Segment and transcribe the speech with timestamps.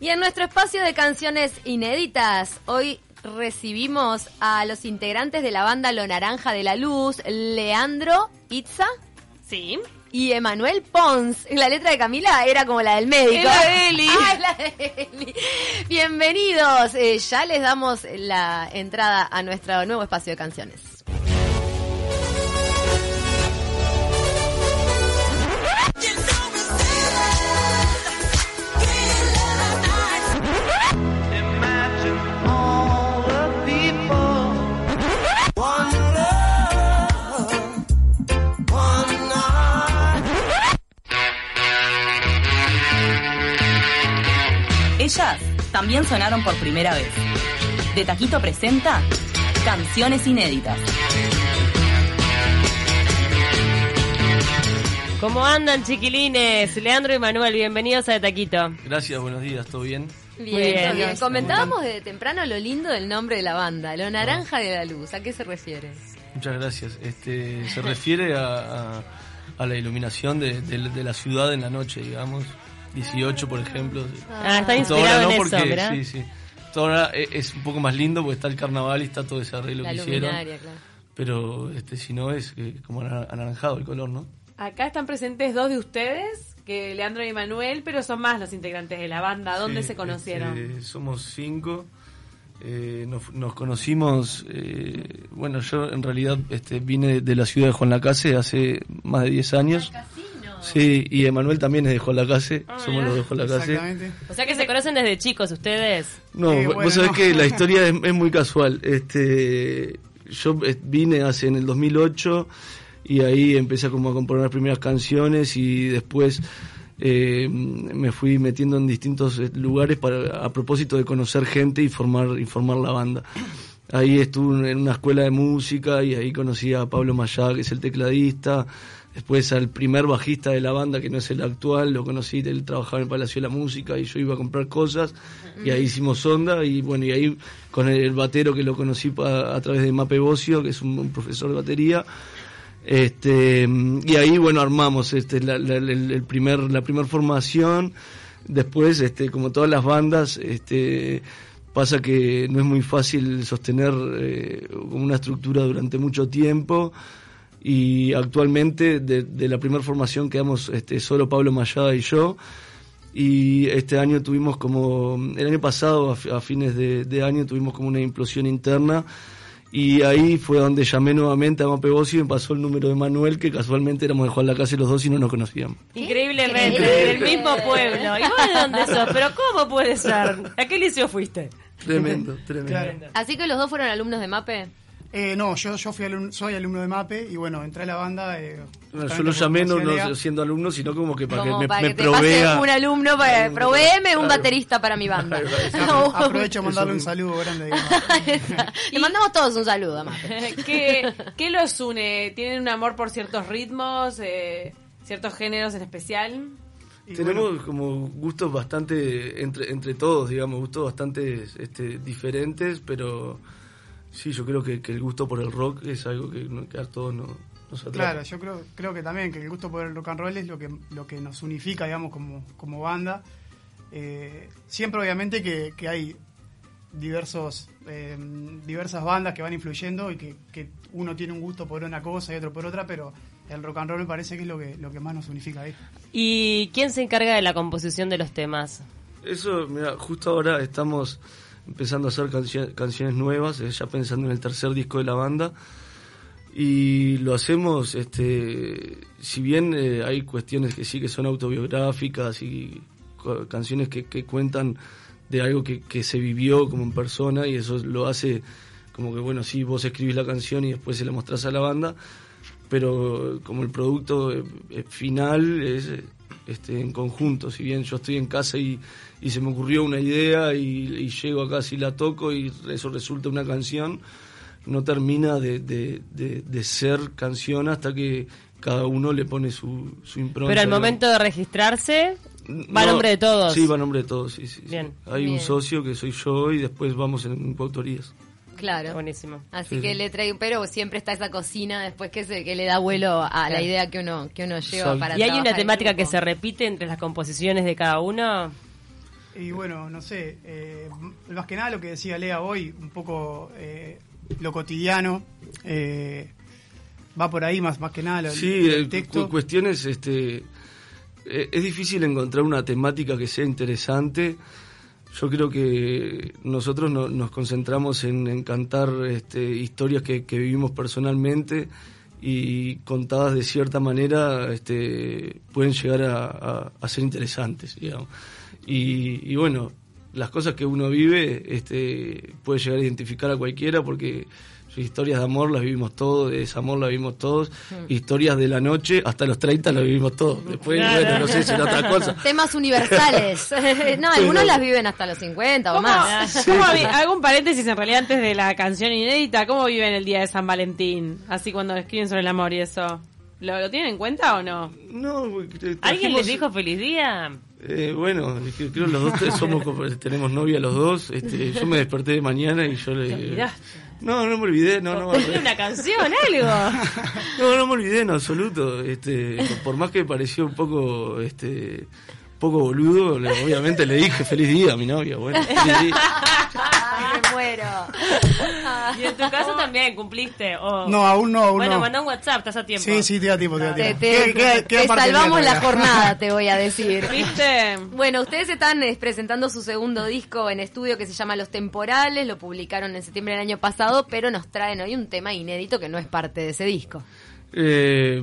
[0.00, 5.90] Y en nuestro espacio de canciones inéditas, hoy recibimos a los integrantes de la banda
[5.90, 8.86] Lo Naranja de la Luz, Leandro Itza.
[9.48, 9.80] Sí.
[10.12, 11.48] Y Emanuel Pons.
[11.50, 13.48] La letra de Camila era como la del médico.
[13.48, 14.08] De Eli.
[14.20, 15.34] Ah, la de Eli.
[15.88, 16.94] Bienvenidos.
[16.94, 20.97] Eh, ya les damos la entrada a nuestro nuevo espacio de canciones.
[45.78, 47.06] También sonaron por primera vez.
[47.94, 49.00] De Taquito presenta
[49.64, 50.76] Canciones Inéditas.
[55.20, 56.76] ¿Cómo andan, chiquilines?
[56.82, 58.74] Leandro y Manuel, bienvenidos a De Taquito.
[58.86, 60.08] Gracias, buenos días, ¿todo bien?
[60.36, 60.96] Bien, Muy bien.
[60.96, 61.16] bien.
[61.16, 65.14] Comentábamos desde temprano lo lindo del nombre de la banda, Lo Naranja de la Luz.
[65.14, 65.92] ¿A qué se refiere?
[66.34, 66.98] Muchas gracias.
[67.04, 68.42] Este, se refiere a,
[68.98, 69.02] a-
[69.58, 72.44] a la iluminación de, de- de la ciudad en la noche, digamos.
[73.02, 74.04] 18, por ejemplo.
[74.30, 75.92] Ah, está inspirado hora no, en porque, eso, ¿verdad?
[75.94, 76.24] sí, sí.
[76.72, 79.40] Toda hora e- es un poco más lindo porque está el carnaval y está todo
[79.40, 80.30] ese arreglo La que hicieron.
[80.30, 80.52] claro.
[81.14, 84.26] Pero este, si no es eh, como ana- anaranjado el color, ¿no?
[84.56, 88.98] Acá están presentes dos de ustedes, que Leandro y Manuel, pero son más los integrantes
[88.98, 89.58] de la banda.
[89.58, 90.56] ¿Dónde Sí, se conocieron?
[90.56, 91.86] este, somos cinco.
[92.60, 97.72] Eh, nos, nos conocimos, eh, bueno, yo en realidad este, vine de la ciudad de
[97.72, 99.92] Juan Lacase hace más de 10 años.
[100.60, 103.72] Sí, y Emanuel también es de Juan Lacase, somos los de Juan Lacase.
[103.74, 104.12] Exactamente.
[104.28, 106.18] O sea que se conocen desde chicos ustedes.
[106.34, 107.16] No, Eh, vos sabés no.
[107.16, 108.80] que la historia es, es muy casual.
[108.82, 109.98] Este,
[110.30, 112.48] yo eh, vine hace en el 2008
[113.04, 116.42] y ahí empecé como a componer las primeras canciones y después
[117.00, 121.88] eh, me fui metiendo en distintos eh, lugares para a propósito de conocer gente y
[121.88, 123.22] formar y formar la banda.
[123.90, 127.72] Ahí estuve en una escuela de música y ahí conocí a Pablo Mayá, que es
[127.72, 128.66] el tecladista.
[129.14, 132.64] Después al primer bajista de la banda, que no es el actual, lo conocí, él
[132.64, 135.12] trabajaba en el Palacio de la Música y yo iba a comprar cosas.
[135.64, 137.38] Y ahí hicimos onda y bueno, y ahí
[137.70, 141.10] con el, batero que lo conocí pa- a través de Mape Bocio, que es un,
[141.10, 142.04] profesor de batería.
[142.86, 143.68] Este,
[144.04, 147.92] y ahí bueno armamos este la, el, primer la primer formación
[148.46, 151.22] después este como todas las bandas este
[151.74, 156.92] pasa que no es muy fácil sostener eh, una estructura durante mucho tiempo
[157.62, 162.36] y actualmente de, de la primera formación quedamos este, solo Pablo Mayada y yo
[163.14, 167.46] y este año tuvimos como el año pasado a, fi- a fines de, de año
[167.46, 169.04] tuvimos como una implosión interna
[169.70, 172.94] y ahí fue donde llamé nuevamente a Mape Bossi y me pasó el número de
[172.94, 177.06] Manuel que casualmente éramos de Juan Lacase los dos y no nos conocíamos Increíblemente, Increíble.
[177.06, 178.18] del mismo pueblo.
[178.18, 179.08] ¿Y vos de dónde sos?
[179.12, 180.36] ¿Pero cómo puede ser?
[180.56, 181.50] ¿A qué liceo fuiste?
[181.84, 182.92] tremendo tremendo Claro.
[183.14, 184.68] Así que los dos fueron alumnos de MAPE.
[185.10, 187.94] Eh, no, yo, yo fui alum- soy alumno de MAPE y bueno, entré a la
[187.96, 188.38] banda.
[188.38, 188.60] eh,
[188.92, 191.68] No, yo lo llamé no, no siendo alumno sino como que para Como que me,
[191.68, 195.40] para me que te provea pase un alumno, para proveeme un baterista para mi banda.
[195.72, 197.70] Apro- Aprovecho a mandarle un saludo grande.
[198.92, 200.54] Le mandamos todos un saludo a Mape.
[200.66, 202.32] ¿Qué, qué los une?
[202.36, 206.48] ¿Tienen un amor por ciertos ritmos, eh, ciertos géneros en especial?
[207.06, 213.40] Y Tenemos bueno, como gustos bastante, entre, entre todos, digamos, gustos bastante este, diferentes, pero
[214.10, 216.78] sí, yo creo que, que el gusto por el rock es algo que, no- que
[216.78, 217.36] a todos no-
[217.70, 217.92] nos atrapa.
[218.12, 220.46] claro, yo creo, creo que también que el gusto por el rock and roll es
[220.46, 223.22] lo que, lo que nos unifica, digamos, como, como banda.
[223.92, 226.16] Eh, siempre obviamente que, que hay
[226.92, 228.16] diversos eh,
[228.66, 232.32] diversas bandas que van influyendo y que, que uno tiene un gusto por una cosa
[232.32, 233.12] y otro por otra, pero
[233.50, 235.62] el rock and roll me parece que es lo que, lo que más nos unifica
[235.62, 235.74] ahí.
[236.12, 238.82] ¿Y quién se encarga de la composición de los temas?
[239.24, 241.20] Eso, mira, justo ahora estamos
[241.68, 245.14] empezando a hacer cancio- canciones nuevas, eh, ya pensando en el tercer disco de la
[245.14, 245.52] banda.
[246.54, 252.80] Y lo hacemos, este, si bien eh, hay cuestiones que sí que son autobiográficas y
[253.48, 254.76] canciones que, que cuentan
[255.28, 258.42] de algo que, que se vivió como en persona y eso lo hace
[258.92, 261.60] como que, bueno, sí, vos escribís la canción y después se la mostrás a la
[261.60, 261.94] banda,
[262.68, 264.42] pero como el producto eh,
[264.88, 265.90] final es
[266.48, 267.50] este, en conjunto.
[267.50, 268.80] Si bien yo estoy en casa y,
[269.20, 270.60] y se me ocurrió una idea y,
[270.96, 274.00] y llego acá si la toco y eso resulta una canción,
[274.66, 278.26] no termina de, de, de- de ser canción hasta que
[278.60, 280.48] cada uno le pone su, su impronta.
[280.50, 282.16] Pero al momento de registrarse,
[282.48, 283.52] va a No, nombre de todos.
[283.54, 284.60] Sí, va a nombre de todos, sí, sí.
[284.62, 284.66] sí.
[284.70, 284.92] Bien.
[285.06, 285.34] Hay Bien.
[285.34, 288.12] un socio que soy yo y después vamos en coautorías.
[288.56, 288.92] Claro.
[288.94, 289.40] Buenísimo.
[289.52, 289.94] Así Sí, que sí.
[289.98, 293.48] le traigo, pero siempre está esa cocina después que se, que le da vuelo a
[293.48, 294.98] la idea que uno que uno lleva Exacto.
[294.98, 298.50] para ¿Y hay una temática que se repite entre las composiciones de cada uno?
[299.38, 300.88] Y bueno, no sé, eh,
[301.30, 303.98] más que nada lo que decía Lea hoy, un poco eh,
[304.40, 305.22] lo cotidiano,
[305.64, 306.28] eh,
[307.20, 309.24] va por ahí más, más que nada lo, Sí, el eh, texto.
[309.24, 310.38] cu- cuestiones, este,
[311.24, 314.36] eh, es difícil encontrar una temática que sea interesante.
[315.20, 320.72] Yo creo que nosotros no- nos concentramos en, en cantar este, historias que, que vivimos
[320.72, 321.68] personalmente
[322.20, 328.08] y contadas de cierta manera este, pueden llegar a, a- a ser interesantes, digamos.
[328.70, 329.72] Y, y bueno,
[330.12, 334.26] las cosas que uno vive este, puede llegar a identificar a cualquiera porque
[334.76, 337.50] historias de amor las vivimos todos, de desamor las vivimos todos,
[337.88, 340.44] historias de la noche hasta los 30 las vivimos todos.
[340.46, 341.00] Después, Claro.
[341.02, 342.14] bueno, no sé si era otra cosa.
[342.22, 343.52] Temas universales.
[343.98, 346.44] no, algunos las viven hasta los 50 o ¿Cómo, más.
[346.46, 349.46] cómo vi- hago un paréntesis en realidad antes de la canción inédita.
[349.48, 351.18] ¿Cómo viven el día de San Valentín?
[351.28, 353.00] Así cuando escriben sobre el amor y eso.
[353.40, 354.72] ¿Lo, lo tienen en cuenta o no?
[354.92, 357.36] No, eh, ¿Alguien trajimos- les dijo feliz día?
[357.60, 361.10] Eh, bueno, creo que los dos somos como- tenemos novia los dos.
[361.10, 363.36] Este, yo me desperté de mañana y yo le.
[364.00, 365.08] No, no me olvidé, no, no.
[365.08, 366.48] Una canción, algo.
[367.40, 368.80] No, no me olvidé en absoluto.
[368.82, 371.88] Este, por más que pareció un poco, este,
[372.38, 375.16] poco boludo, le- obviamente le dije feliz día a mi novia.
[375.16, 375.96] Bueno, feliz día.
[376.54, 377.64] Ay, me muero.
[379.00, 380.54] Y en tu caso también cumpliste.
[380.54, 381.80] No, aún no, aún Bueno, no.
[381.80, 382.84] manda un WhatsApp, estás a tiempo.
[382.84, 383.98] Sí, sí, te da tiempo, te da tiempo.
[384.00, 387.04] te- salvamos la jornada, te voy a decir.
[387.10, 387.76] ¿Viste?
[387.92, 392.26] Bueno, ustedes están eh, presentando su segundo disco en estudio que se llama Los Temporales,
[392.26, 395.88] lo publicaron en septiembre del año pasado, pero nos traen hoy un tema inédito que
[395.88, 397.02] no es parte de ese disco.
[397.50, 398.20] Eh,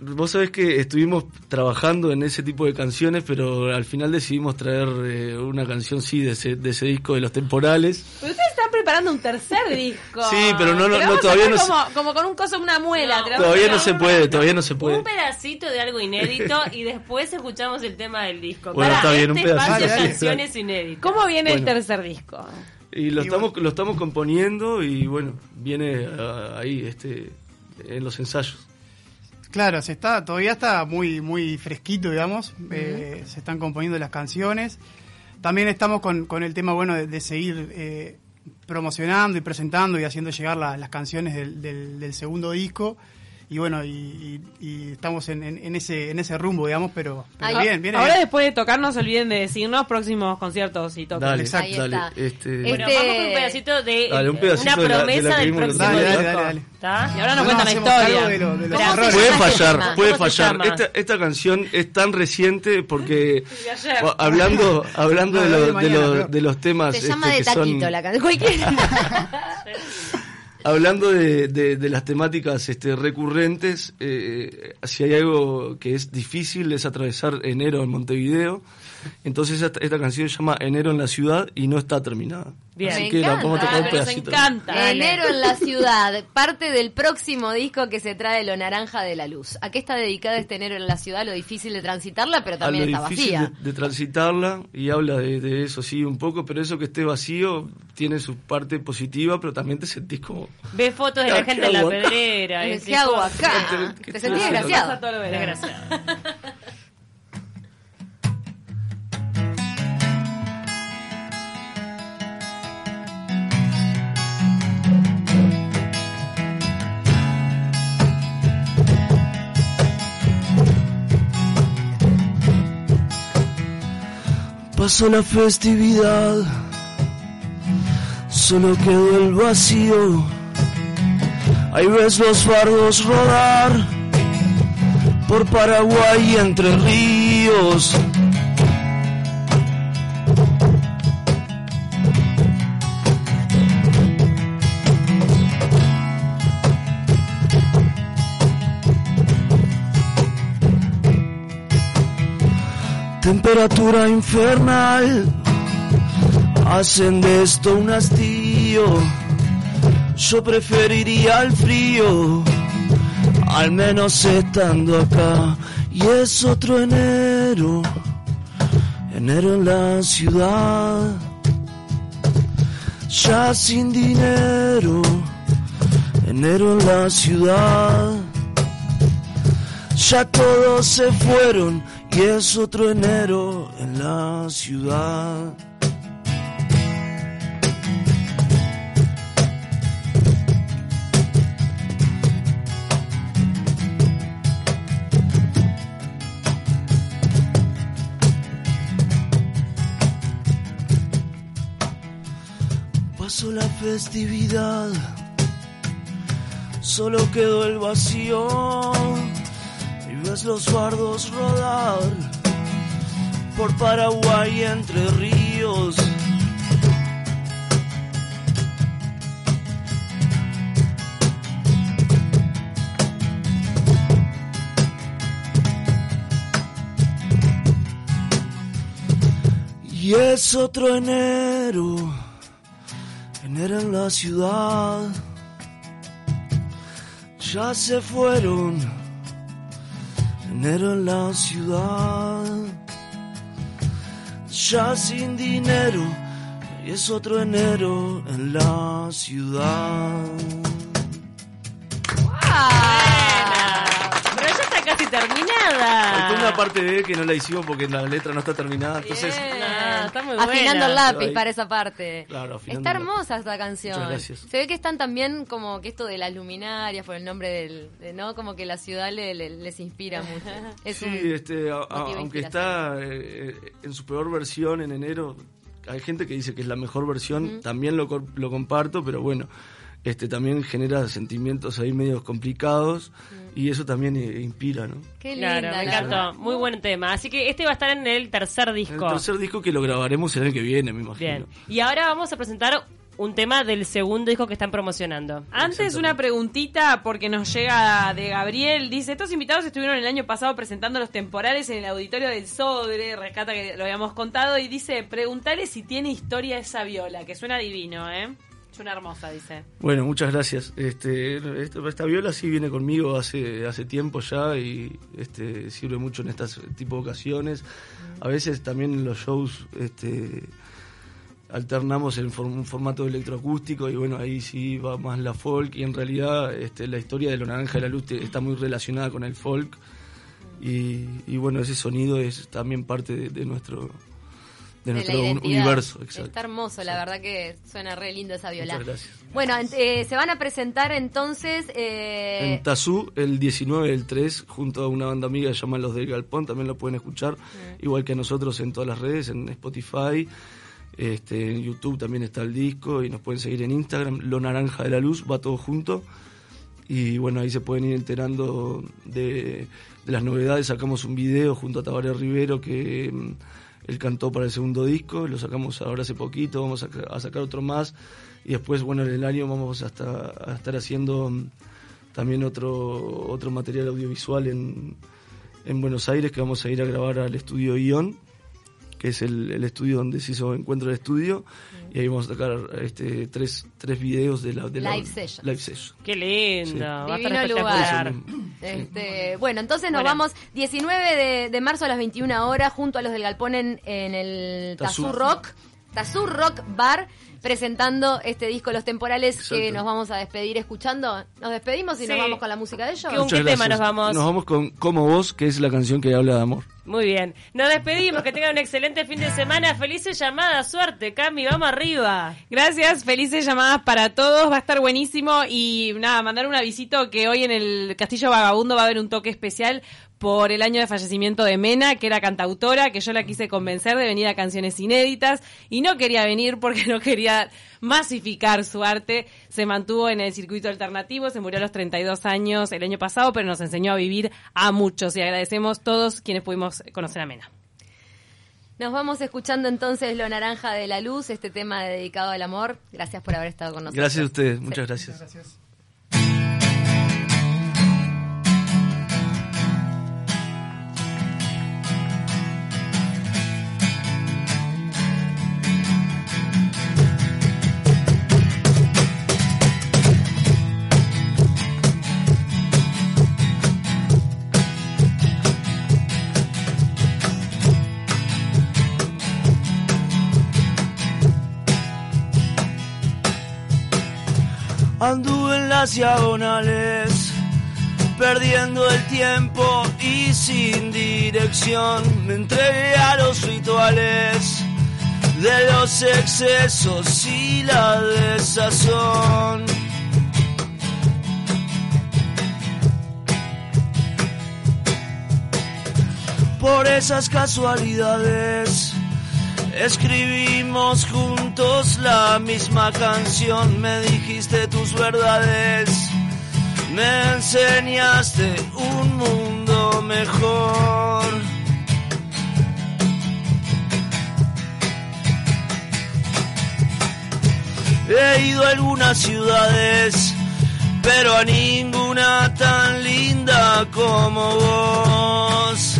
[0.00, 4.88] vos sabés que estuvimos trabajando en ese tipo de canciones, pero al final decidimos traer
[5.04, 8.04] eh, una canción, sí, de ese, de ese disco de los temporales.
[8.20, 8.47] Pero ustedes
[8.78, 10.22] preparando un tercer disco.
[10.30, 13.22] Sí, pero no, no, todavía no se- como, como con un coso, una muela.
[13.22, 14.98] No, Todavía no se puede, todavía no se puede.
[14.98, 18.72] Un pedacito de algo inédito y después escuchamos el tema del disco.
[18.72, 19.72] Bueno, está bien, un este pedacito.
[19.74, 21.02] espacio Dale, dale, canciones inéditas.
[21.02, 22.46] ¿Cómo viene el tercer disco?
[22.92, 27.30] Y lo Y estamos, lo estamos componiendo y bueno, viene ah, ahí, este,
[27.86, 28.66] en los ensayos.
[29.50, 32.54] Claro, se está, todavía está muy, muy fresquito, digamos.
[32.70, 34.78] Eh, se están componiendo las canciones.
[35.40, 38.18] También estamos con, con el tema bueno de, de seguir eh,
[38.66, 42.96] promocionando y presentando y haciendo llegar la- las canciones del, del- del segundo disco.
[43.50, 47.24] Y bueno, y, y- y estamos en, en- en ese en ese rumbo, digamos, pero,
[47.38, 47.94] pero bien, bien.
[47.94, 48.20] Ahora bien.
[48.20, 51.20] después de tocar no se olviden de decirnos próximos conciertos y todo.
[51.20, 51.66] Dale, Exacto.
[51.66, 51.96] Ahí dale.
[51.96, 52.08] está.
[52.08, 54.98] Este, Este- Bueno, vamos con un pedacito de Dale, un pedacito una de la- de
[54.98, 55.84] la promesa del próximo disco.
[55.84, 56.62] Dale, dale, dale.
[56.78, 57.12] ¿Está?
[57.16, 58.28] Y ahora nos No, cuentan la historia.
[58.28, 59.14] de lo- de los ¿Cómo se errores.
[59.14, 60.66] llama Puede este fallar, puede ¿Cómo se fallar.
[60.66, 63.44] Esta, esta canción es tan reciente porque
[64.18, 67.38] hablando hablando No, de, lo- de, mañana, lo- de los temas Se este, llama de
[67.38, 68.24] que son- taquito la canción.
[70.64, 76.72] Hablando de, de- de las temáticas este, recurrentes, eh, si hay algo que es difícil
[76.72, 78.62] es atravesar enero en Montevideo.
[79.24, 82.52] Entonces esta, esta canción se llama Enero en la ciudad y no está terminada.
[82.76, 82.92] Bien.
[82.92, 83.44] Así Me que la encanta.
[83.44, 84.30] vamos a tocar un Nos pedacito.
[84.30, 84.72] encanta.
[84.74, 84.90] Dale.
[84.92, 89.26] Enero en la ciudad, parte del próximo disco que se trae Lo Naranja de la
[89.26, 89.58] Luz.
[89.62, 91.26] ¿A qué está dedicada este enero en la ciudad?
[91.26, 93.52] Lo difícil de transitarla, pero a también lo está difícil vacía.
[93.58, 97.04] de, de transitarla y habla de, de eso sí un poco, pero eso que esté
[97.04, 101.44] vacío tiene su parte positiva, pero también te sentís como Ve fotos de la ¿Qué
[101.46, 102.62] gente en la pedrera.
[102.78, 103.94] ¿Qué hago "Oh, acá?
[104.00, 105.00] ¿Qué Te estoy sentís desgraciado.
[105.22, 106.00] Desgraciado.
[124.78, 126.36] Pasó la festividad,
[128.28, 130.24] solo quedó el vacío.
[131.72, 133.72] Ahí ves los fardos rodar
[135.26, 137.92] por Paraguay entre ríos.
[153.28, 155.26] Temperatura infernal,
[156.64, 158.86] hacen de esto un hastío.
[160.16, 162.42] Yo preferiría el frío,
[163.48, 165.58] al menos estando acá.
[165.92, 167.82] Y es otro enero,
[169.14, 171.14] enero en la ciudad,
[173.10, 175.02] ya sin dinero,
[176.26, 178.10] enero en la ciudad.
[180.08, 185.54] Ya todos se fueron y es otro enero en la ciudad.
[203.18, 204.90] Pasó la festividad,
[206.80, 209.17] solo quedó el vacío
[210.44, 212.00] los fardos rodar
[213.56, 215.96] por Paraguay entre ríos.
[229.90, 231.96] Y es otro enero,
[233.44, 235.08] enero en la ciudad.
[237.52, 238.97] Ya se fueron,
[240.60, 242.44] enero en la ciudad.
[244.50, 246.02] Ya sin dinero,
[246.84, 250.10] y es otro enero en la ciudad.
[254.34, 256.34] Pero ya está casi Hay terminada.
[256.36, 259.34] una parte B que no la hicimos porque la letra no está terminada, entonces...
[260.08, 262.26] está muy Afinando el lápiz para esa parte.
[262.28, 263.94] Claro, Está hermosa esta canción.
[263.94, 264.38] Muchas gracias.
[264.40, 267.90] Se ve que están también como que esto de las luminarias por el nombre del,
[268.00, 268.34] de- ¿no?
[268.34, 270.44] Como que la ciudad le- le- les inspira mucho.
[270.84, 275.36] Es Sí, este, a- aunque está eh, en su peor versión en enero,
[275.86, 279.48] hay gente que dice que es la mejor versión, también lo, lo comparto, pero bueno,
[280.10, 283.12] este también genera sentimientos ahí medios complicados
[283.54, 284.96] y eso también eh, inspira, ¿no?
[285.18, 285.58] Qué linda.
[285.60, 286.38] Claro, me encantó.
[286.38, 287.12] Muy buen tema.
[287.12, 289.08] Así que este va a estar en el tercer El disco.
[289.08, 291.30] tercer disco que lo grabaremos el año que viene, me imagino.
[291.30, 291.46] Bien.
[291.66, 292.84] Y ahora vamos a presentar
[293.18, 295.44] un tema del segundo disco que están promocionando.
[295.50, 298.90] Antes una preguntita porque nos llega de Gabriel.
[298.90, 303.16] Dice, estos invitados estuvieron el año pasado presentando los temporales en el auditorio del Sodre,
[303.16, 307.58] rescata que lo habíamos contado, y dice, preguntale si tiene historia esa viola, que suena
[307.58, 308.36] divino, ¿eh?
[308.78, 309.64] Suena hermosa, dice.
[309.80, 310.72] Bueno, muchas gracias.
[310.76, 316.28] Este, esta, viola sí viene conmigo hace, hace tiempo ya y este, sirve mucho en
[316.28, 317.64] estas tipo de ocasiones.
[318.20, 320.44] A veces también en los shows este,
[321.50, 325.92] alternamos en un formato electroacústico y bueno, ahí sí va más la folk y en
[325.92, 329.34] realidad este, la historia de Lo Naranja de la Luz está muy relacionada con el
[329.34, 329.76] folk
[330.60, 333.90] y, y bueno, ese sonido es también parte de nuestro,
[334.88, 336.00] de nuestro universo.
[336.02, 336.28] Exacto.
[336.28, 338.74] Está hermoso, la verdad que suena re lindo esa viola.
[338.74, 339.14] Muchas gracias.
[339.32, 341.66] Bueno, eh, se van a presentar entonces...
[341.74, 345.78] eh, En Tazú, el 19 del 3, junto a una banda amiga que se llama
[345.78, 347.36] Los del Galpón, también lo pueden escuchar,
[347.80, 350.26] igual que a nosotros en todas las redes, en Spotify,
[350.96, 354.82] este, en YouTube también está el disco y nos pueden seguir en Instagram, Lo Naranja
[354.82, 356.02] de la Luz, va todo junto.
[356.88, 359.66] Y bueno, ahí se pueden ir enterando de,
[360.06, 360.68] de las novedades.
[360.68, 363.32] Sacamos un video junto a Tabaré Rivero que mm,
[363.88, 367.62] él cantó para el segundo disco, lo sacamos ahora hace poquito, vamos a, sacar otro
[367.62, 367.94] más.
[368.44, 371.46] Y después, bueno, en el año vamos a estar haciendo mm,
[372.12, 374.94] también otro, otro material audiovisual en,
[375.64, 378.14] en Buenos Aires que vamos a ir a grabar al estudio Ion,
[378.98, 381.44] que es el, el estudio donde se hizo Encuentro de Estudio.
[381.92, 385.44] Y ahí vamos a sacar este, tres, tres videos de la, de la Live sessions.
[385.44, 385.96] live session.
[386.04, 386.72] Qué lindo.
[386.72, 386.78] Sí.
[386.80, 388.14] Va a estar lugar.
[388.60, 390.18] Este, bueno, entonces nos Bueno.
[390.18, 393.80] vamos 19 de, de marzo a las 21 horas junto a los del Galpón en,
[393.84, 395.02] en el Tazú.
[395.04, 395.48] Tazú Rock,
[395.98, 397.08] Tazú Rock Bar,
[397.42, 401.24] presentando este disco Los Temporales que nos vamos a despedir escuchando.
[401.40, 402.08] Nos despedimos y Sí.
[402.08, 403.12] nos vamos con la música de ellos.
[403.12, 404.14] ¿Con Muchas qué tema nos vamos?
[404.14, 406.62] Nos vamos con Como Vos, que es la canción que habla de amor.
[406.84, 407.34] Muy bien.
[407.52, 408.22] Nos despedimos.
[408.22, 409.74] Que tengan un excelente fin de semana.
[409.74, 410.70] Felices llamadas.
[410.70, 411.44] Suerte, Cami.
[411.46, 412.36] Vamos arriba.
[412.48, 417.28] Gracias, felices llamadas para todos, va a estar buenísimo y nada, mandar un avisito que
[417.28, 419.82] hoy en el Castillo Vagabundo va a haber un toque especial
[420.18, 423.96] por el año de fallecimiento de Mena, que era cantautora, que yo la quise convencer
[423.96, 429.26] de venir a canciones inéditas y no quería venir porque no quería masificar su arte.
[429.48, 433.32] Se mantuvo en el circuito alternativo, se murió a los 32 años el año pasado,
[433.32, 437.50] pero nos enseñó a vivir a muchos y agradecemos todos quienes pudimos conocer a Mena.
[438.78, 442.78] Nos vamos escuchando entonces Lo Naranja de la Luz, este tema dedicado al amor.
[442.92, 444.00] Gracias por haber estado con nosotros.
[444.00, 445.18] Gracias a ustedes, muchas gracias.
[445.18, 445.67] Gracias.
[475.10, 477.32] Anduve en las diagonales,
[478.18, 482.26] perdiendo el tiempo y sin dirección.
[482.26, 484.62] Me entregué a los rituales
[485.40, 489.64] de los excesos y la desazón.
[496.60, 498.97] Por esas casualidades
[499.78, 505.88] escribimos juntos la misma canción, me dijiste tus verdades,
[506.94, 511.24] me enseñaste un mundo mejor.
[518.08, 520.34] He ido a algunas ciudades,
[521.02, 525.97] pero a ninguna tan linda como vos.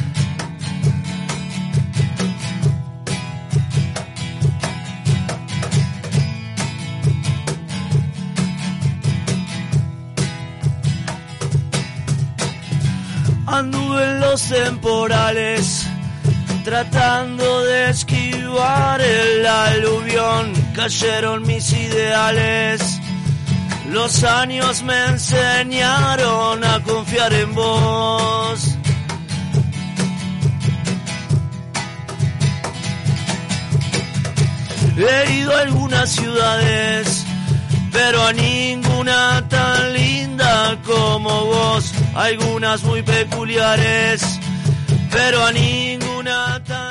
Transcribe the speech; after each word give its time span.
Anduve 13.59 14.05
en 14.05 14.21
los 14.21 14.43
temporales 14.49 15.85
tratando 16.63 17.65
de 17.65 17.91
esquivar 17.91 19.01
el 19.01 19.45
aluvión. 19.45 20.53
Cayeron 20.77 21.43
mis 21.45 21.73
ideales. 21.73 23.01
Los 23.91 24.23
años 24.23 24.85
me 24.85 25.07
enseñaron 25.07 26.63
a 26.63 26.81
confiar 26.85 27.33
en 27.33 27.53
vos. 27.53 28.77
He 34.97 35.33
ido 35.33 35.57
a 35.57 35.61
algunas 35.63 36.11
ciudades, 36.11 37.25
pero 37.91 38.23
a 38.25 38.33
ninguna 38.33 39.49
tan 39.49 39.95
linda 39.95 40.79
como 40.85 41.47
vos 41.47 41.93
algunas 42.15 42.83
muy 42.85 43.03
peculiares, 43.03 44.23
pero 45.11 45.45
a 45.45 45.53
ninguna 45.53 46.63
tan 46.65 46.88